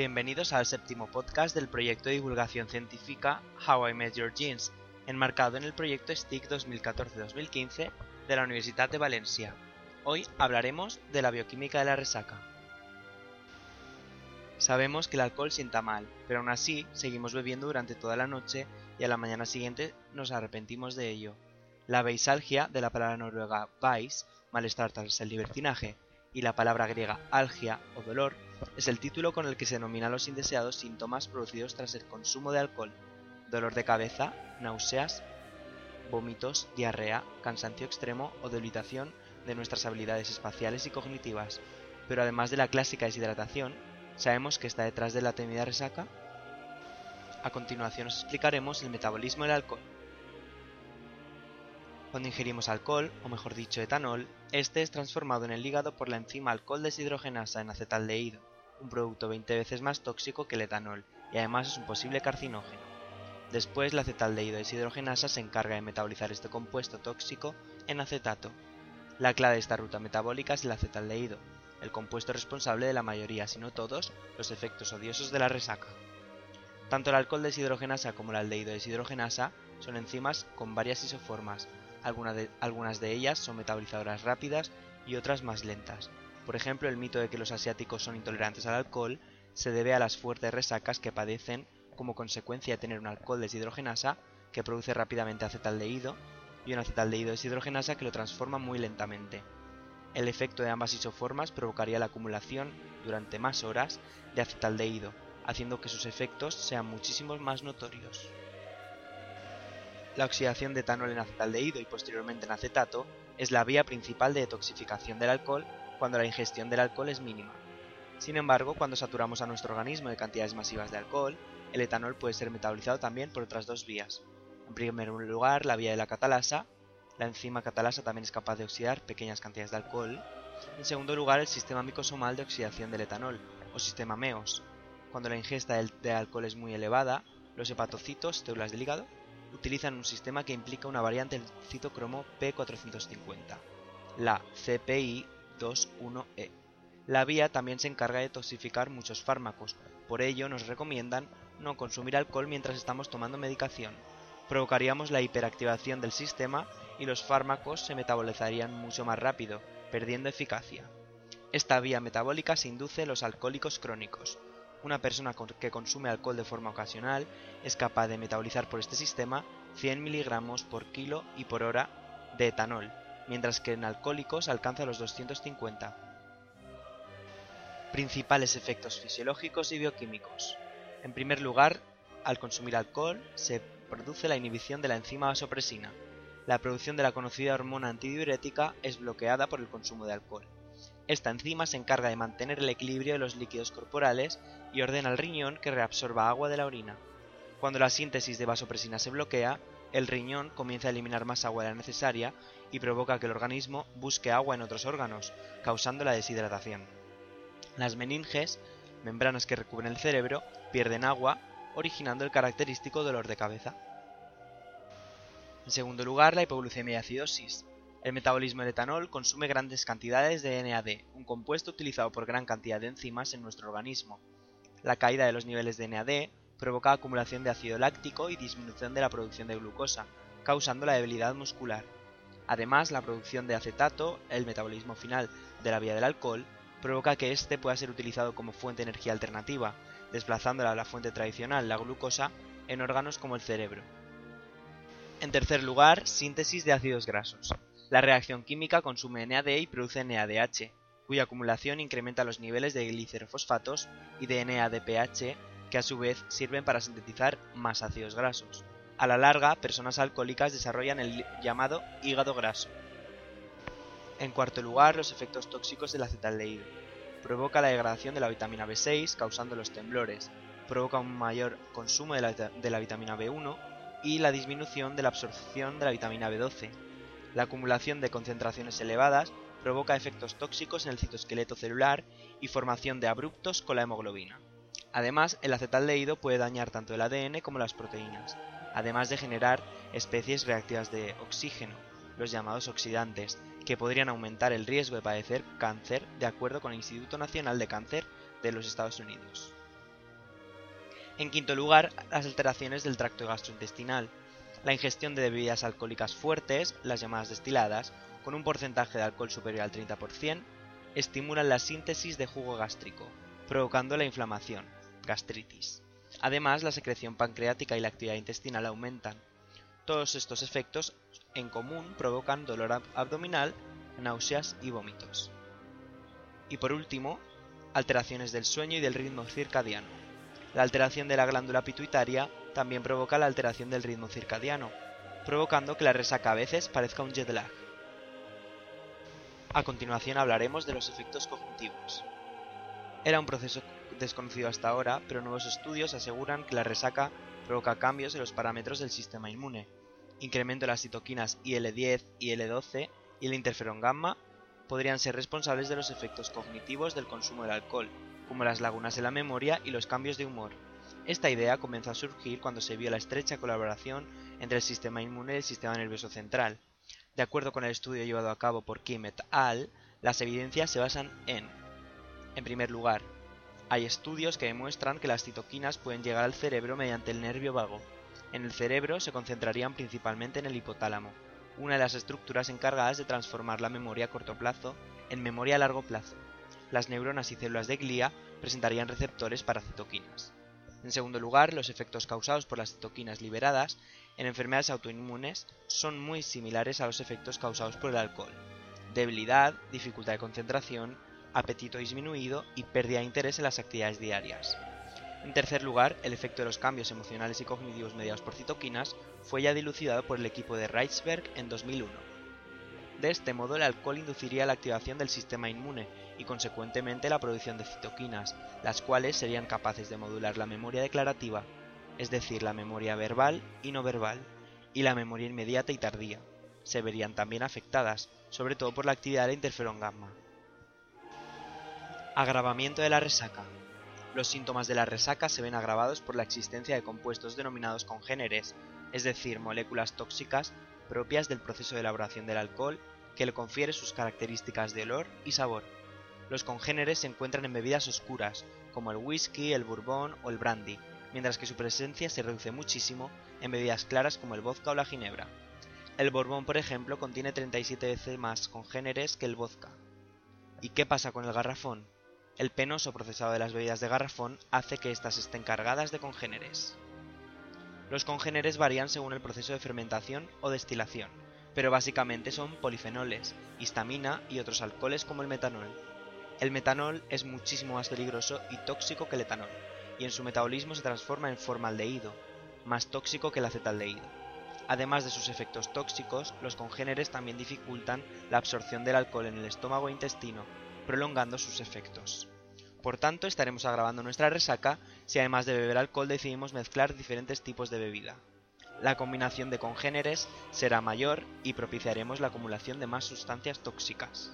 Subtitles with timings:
[0.00, 4.72] Bienvenidos al séptimo podcast del proyecto de divulgación científica How I Met Your Genes,
[5.06, 7.90] enmarcado en el proyecto STIC 2014-2015
[8.26, 9.54] de la Universidad de Valencia.
[10.04, 12.40] Hoy hablaremos de la bioquímica de la resaca.
[14.56, 18.66] Sabemos que el alcohol sienta mal, pero aún así seguimos bebiendo durante toda la noche
[18.98, 21.34] y a la mañana siguiente nos arrepentimos de ello.
[21.86, 25.94] La beisalgia, de la palabra noruega vais, malestar tras el libertinaje,
[26.32, 28.34] y la palabra griega algia o dolor,
[28.76, 32.52] es el título con el que se denominan los indeseados síntomas producidos tras el consumo
[32.52, 32.92] de alcohol,
[33.50, 35.22] dolor de cabeza, náuseas,
[36.10, 39.12] vómitos, diarrea, cansancio extremo o debilitación
[39.46, 41.60] de nuestras habilidades espaciales y cognitivas.
[42.08, 43.74] Pero además de la clásica deshidratación,
[44.16, 46.06] ¿sabemos que está detrás de la temida resaca?
[47.42, 49.80] A continuación os explicaremos el metabolismo del alcohol.
[52.10, 56.16] Cuando ingerimos alcohol, o mejor dicho etanol, este es transformado en el hígado por la
[56.16, 58.40] enzima alcohol deshidrogenasa en acetaldehído,
[58.80, 62.82] un producto 20 veces más tóxico que el etanol y además es un posible carcinógeno.
[63.52, 67.54] Después la acetaldehído deshidrogenasa se encarga de metabolizar este compuesto tóxico
[67.86, 68.50] en acetato.
[69.20, 71.38] La clave de esta ruta metabólica es el acetaldehído,
[71.80, 75.86] el compuesto responsable de la mayoría, si no todos, los efectos odiosos de la resaca.
[76.88, 81.68] Tanto el alcohol deshidrogenasa como el aldehído deshidrogenasa son enzimas con varias isoformas,
[82.02, 84.70] algunas de, ellas son metabolizadoras rápidas
[85.06, 86.10] y otras más lentas.
[86.46, 89.18] Por ejemplo, el mito de que los asiáticos son intolerantes al alcohol
[89.54, 94.16] se debe a las fuertes resacas que padecen como consecuencia de tener un alcohol deshidrogenasa
[94.52, 96.16] que produce rápidamente acetaldehído
[96.66, 99.42] y un acetaldehído deshidrogenasa que lo transforma muy lentamente.
[100.14, 102.72] El efecto de ambas isoformas provocaría la acumulación
[103.04, 104.00] durante más horas
[104.34, 105.12] de acetaldehído,
[105.46, 108.28] haciendo que sus efectos sean muchísimo más notorios.
[110.16, 113.06] La oxidación de etanol en acetaldehído y posteriormente en acetato
[113.38, 115.64] es la vía principal de detoxificación del alcohol
[115.98, 117.52] cuando la ingestión del alcohol es mínima.
[118.18, 121.38] Sin embargo, cuando saturamos a nuestro organismo de cantidades masivas de alcohol,
[121.72, 124.22] el etanol puede ser metabolizado también por otras dos vías.
[124.68, 126.66] En primer lugar, la vía de la catalasa.
[127.18, 130.22] La enzima catalasa también es capaz de oxidar pequeñas cantidades de alcohol.
[130.76, 133.40] En segundo lugar, el sistema micosomal de oxidación del etanol,
[133.72, 134.62] o sistema MEOS.
[135.12, 137.24] Cuando la ingesta de alcohol es muy elevada,
[137.56, 139.06] los hepatocitos, células del hígado,
[139.52, 143.58] utilizan un sistema que implica una variante del citocromo P450,
[144.18, 146.50] la CPI21E.
[147.06, 149.76] La vía también se encarga de toxificar muchos fármacos,
[150.08, 151.28] por ello nos recomiendan
[151.60, 153.94] no consumir alcohol mientras estamos tomando medicación.
[154.48, 156.66] Provocaríamos la hiperactivación del sistema
[156.98, 160.90] y los fármacos se metabolizarían mucho más rápido, perdiendo eficacia.
[161.52, 164.38] Esta vía metabólica se induce en los alcohólicos crónicos,
[164.82, 167.26] una persona que consume alcohol de forma ocasional
[167.64, 169.44] es capaz de metabolizar por este sistema
[169.76, 171.88] 100 miligramos por kilo y por hora
[172.38, 172.90] de etanol,
[173.28, 175.96] mientras que en alcohólicos alcanza los 250.
[177.92, 180.56] Principales efectos fisiológicos y bioquímicos.
[181.02, 181.80] En primer lugar,
[182.24, 185.92] al consumir alcohol se produce la inhibición de la enzima vasopresina.
[186.46, 190.46] La producción de la conocida hormona antidiurética es bloqueada por el consumo de alcohol.
[191.10, 194.38] Esta enzima se encarga de mantener el equilibrio de los líquidos corporales
[194.72, 196.96] y ordena al riñón que reabsorba agua de la orina.
[197.58, 199.58] Cuando la síntesis de vasopresina se bloquea,
[199.90, 202.32] el riñón comienza a eliminar más agua de la necesaria
[202.70, 205.32] y provoca que el organismo busque agua en otros órganos,
[205.64, 206.86] causando la deshidratación.
[207.76, 208.60] Las meninges,
[209.02, 211.38] membranas que recubren el cerebro, pierden agua,
[211.74, 213.74] originando el característico dolor de cabeza.
[215.64, 217.64] En segundo lugar, la hipoglucemia y acidosis.
[218.02, 222.80] El metabolismo del etanol consume grandes cantidades de NAD, un compuesto utilizado por gran cantidad
[222.80, 224.18] de enzimas en nuestro organismo.
[224.82, 229.02] La caída de los niveles de NAD provoca acumulación de ácido láctico y disminución de
[229.02, 230.06] la producción de glucosa,
[230.44, 231.84] causando la debilidad muscular.
[232.46, 235.28] Además, la producción de acetato, el metabolismo final
[235.62, 236.46] de la vía del alcohol,
[236.80, 239.74] provoca que éste pueda ser utilizado como fuente de energía alternativa,
[240.10, 242.30] desplazándola a la fuente tradicional, la glucosa,
[242.66, 243.82] en órganos como el cerebro.
[245.20, 247.54] En tercer lugar, síntesis de ácidos grasos.
[247.90, 250.72] La reacción química consume NAD y produce NADH,
[251.08, 253.88] cuya acumulación incrementa los niveles de glicerofosfatos
[254.20, 255.36] y de NADPH,
[255.70, 258.64] que a su vez sirven para sintetizar más ácidos grasos.
[258.96, 262.68] A la larga, personas alcohólicas desarrollan el llamado hígado graso.
[264.20, 266.64] En cuarto lugar, los efectos tóxicos del acetaldehído.
[267.24, 270.30] Provoca la degradación de la vitamina B6, causando los temblores.
[270.68, 273.56] Provoca un mayor consumo de la, de la vitamina B1
[274.04, 276.70] y la disminución de la absorción de la vitamina B12,
[277.34, 279.32] la acumulación de concentraciones elevadas
[279.62, 282.04] provoca efectos tóxicos en el citoesqueleto celular
[282.40, 284.40] y formación de abruptos con la hemoglobina.
[284.92, 288.36] Además, el acetaldehído puede dañar tanto el ADN como las proteínas,
[288.74, 289.62] además de generar
[289.92, 291.74] especies reactivas de oxígeno,
[292.18, 296.78] los llamados oxidantes, que podrían aumentar el riesgo de padecer cáncer de acuerdo con el
[296.78, 298.04] Instituto Nacional de Cáncer
[298.42, 299.52] de los Estados Unidos.
[301.18, 304.08] En quinto lugar, las alteraciones del tracto gastrointestinal.
[304.64, 307.92] La ingestión de bebidas alcohólicas fuertes, las llamadas destiladas,
[308.24, 310.42] con un porcentaje de alcohol superior al 30%,
[310.94, 313.06] estimulan la síntesis de jugo gástrico,
[313.48, 314.66] provocando la inflamación,
[315.06, 315.82] gastritis.
[316.20, 319.16] Además, la secreción pancreática y la actividad intestinal aumentan.
[319.86, 320.94] Todos estos efectos
[321.34, 323.54] en común provocan dolor abdominal,
[323.98, 325.30] náuseas y vómitos.
[326.50, 327.18] Y por último,
[327.72, 329.88] alteraciones del sueño y del ritmo circadiano.
[330.54, 334.70] La alteración de la glándula pituitaria también provoca la alteración del ritmo circadiano,
[335.24, 337.50] provocando que la resaca a veces parezca un jet lag.
[339.52, 342.04] A continuación hablaremos de los efectos cognitivos.
[343.04, 343.62] Era un proceso
[343.98, 347.10] desconocido hasta ahora, pero nuevos estudios aseguran que la resaca
[347.46, 349.66] provoca cambios en los parámetros del sistema inmune,
[350.20, 352.88] incremento de las citoquinas IL-10 y IL-12
[353.20, 354.16] y el interferón gamma
[354.68, 357.88] podrían ser responsables de los efectos cognitivos del consumo del alcohol,
[358.28, 360.52] como las lagunas de la memoria y los cambios de humor.
[361.10, 364.06] Esta idea comenzó a surgir cuando se vio la estrecha colaboración
[364.38, 366.60] entre el sistema inmune y el sistema nervioso central.
[367.16, 369.70] De acuerdo con el estudio llevado a cabo por Kim et al.,
[370.02, 371.48] las evidencias se basan en,
[372.36, 373.02] en primer lugar,
[373.68, 377.80] hay estudios que demuestran que las citoquinas pueden llegar al cerebro mediante el nervio vago.
[378.32, 381.10] En el cerebro se concentrarían principalmente en el hipotálamo,
[381.58, 384.76] una de las estructuras encargadas de transformar la memoria a corto plazo
[385.08, 386.14] en memoria a largo plazo.
[386.70, 390.32] Las neuronas y células de glía presentarían receptores para citoquinas.
[390.82, 393.78] En segundo lugar, los efectos causados por las citoquinas liberadas
[394.16, 398.32] en enfermedades autoinmunes son muy similares a los efectos causados por el alcohol.
[398.94, 400.96] Debilidad, dificultad de concentración,
[401.32, 404.56] apetito disminuido y pérdida de interés en las actividades diarias.
[405.22, 409.42] En tercer lugar, el efecto de los cambios emocionales y cognitivos mediados por citoquinas fue
[409.42, 412.09] ya dilucidado por el equipo de Reichsberg en 2001.
[413.00, 415.88] De este modo, el alcohol induciría la activación del sistema inmune
[416.18, 421.44] y consecuentemente la producción de citoquinas, las cuales serían capaces de modular la memoria declarativa,
[421.96, 424.20] es decir, la memoria verbal y no verbal,
[424.74, 426.20] y la memoria inmediata y tardía.
[426.62, 430.12] Se verían también afectadas, sobre todo por la actividad del interferón gamma.
[432.14, 433.44] Agravamiento de la resaca.
[434.14, 438.54] Los síntomas de la resaca se ven agravados por la existencia de compuestos denominados congéneres,
[438.92, 440.52] es decir, moléculas tóxicas
[440.90, 442.80] propias del proceso de elaboración del alcohol
[443.14, 445.62] que le confiere sus características de olor y sabor.
[446.28, 450.78] Los congéneres se encuentran en bebidas oscuras, como el whisky, el bourbon o el brandy,
[451.12, 453.10] mientras que su presencia se reduce muchísimo
[453.40, 455.28] en bebidas claras como el vodka o la ginebra.
[455.96, 459.70] El bourbon, por ejemplo, contiene 37 veces más congéneres que el vodka.
[460.60, 461.86] ¿Y qué pasa con el garrafón?
[462.36, 466.76] El penoso procesado de las bebidas de garrafón hace que éstas estén cargadas de congéneres.
[467.90, 471.10] Los congéneres varían según el proceso de fermentación o destilación,
[471.56, 475.66] pero básicamente son polifenoles, histamina y otros alcoholes como el metanol.
[476.38, 479.50] El metanol es muchísimo más peligroso y tóxico que el etanol,
[479.98, 482.14] y en su metabolismo se transforma en formaldehído,
[482.64, 484.06] más tóxico que el acetaldehído.
[484.68, 489.44] Además de sus efectos tóxicos, los congéneres también dificultan la absorción del alcohol en el
[489.44, 490.46] estómago e intestino,
[490.86, 492.29] prolongando sus efectos.
[492.82, 497.70] Por tanto, estaremos agravando nuestra resaca si además de beber alcohol decidimos mezclar diferentes tipos
[497.70, 498.16] de bebida.
[498.82, 504.32] La combinación de congéneres será mayor y propiciaremos la acumulación de más sustancias tóxicas.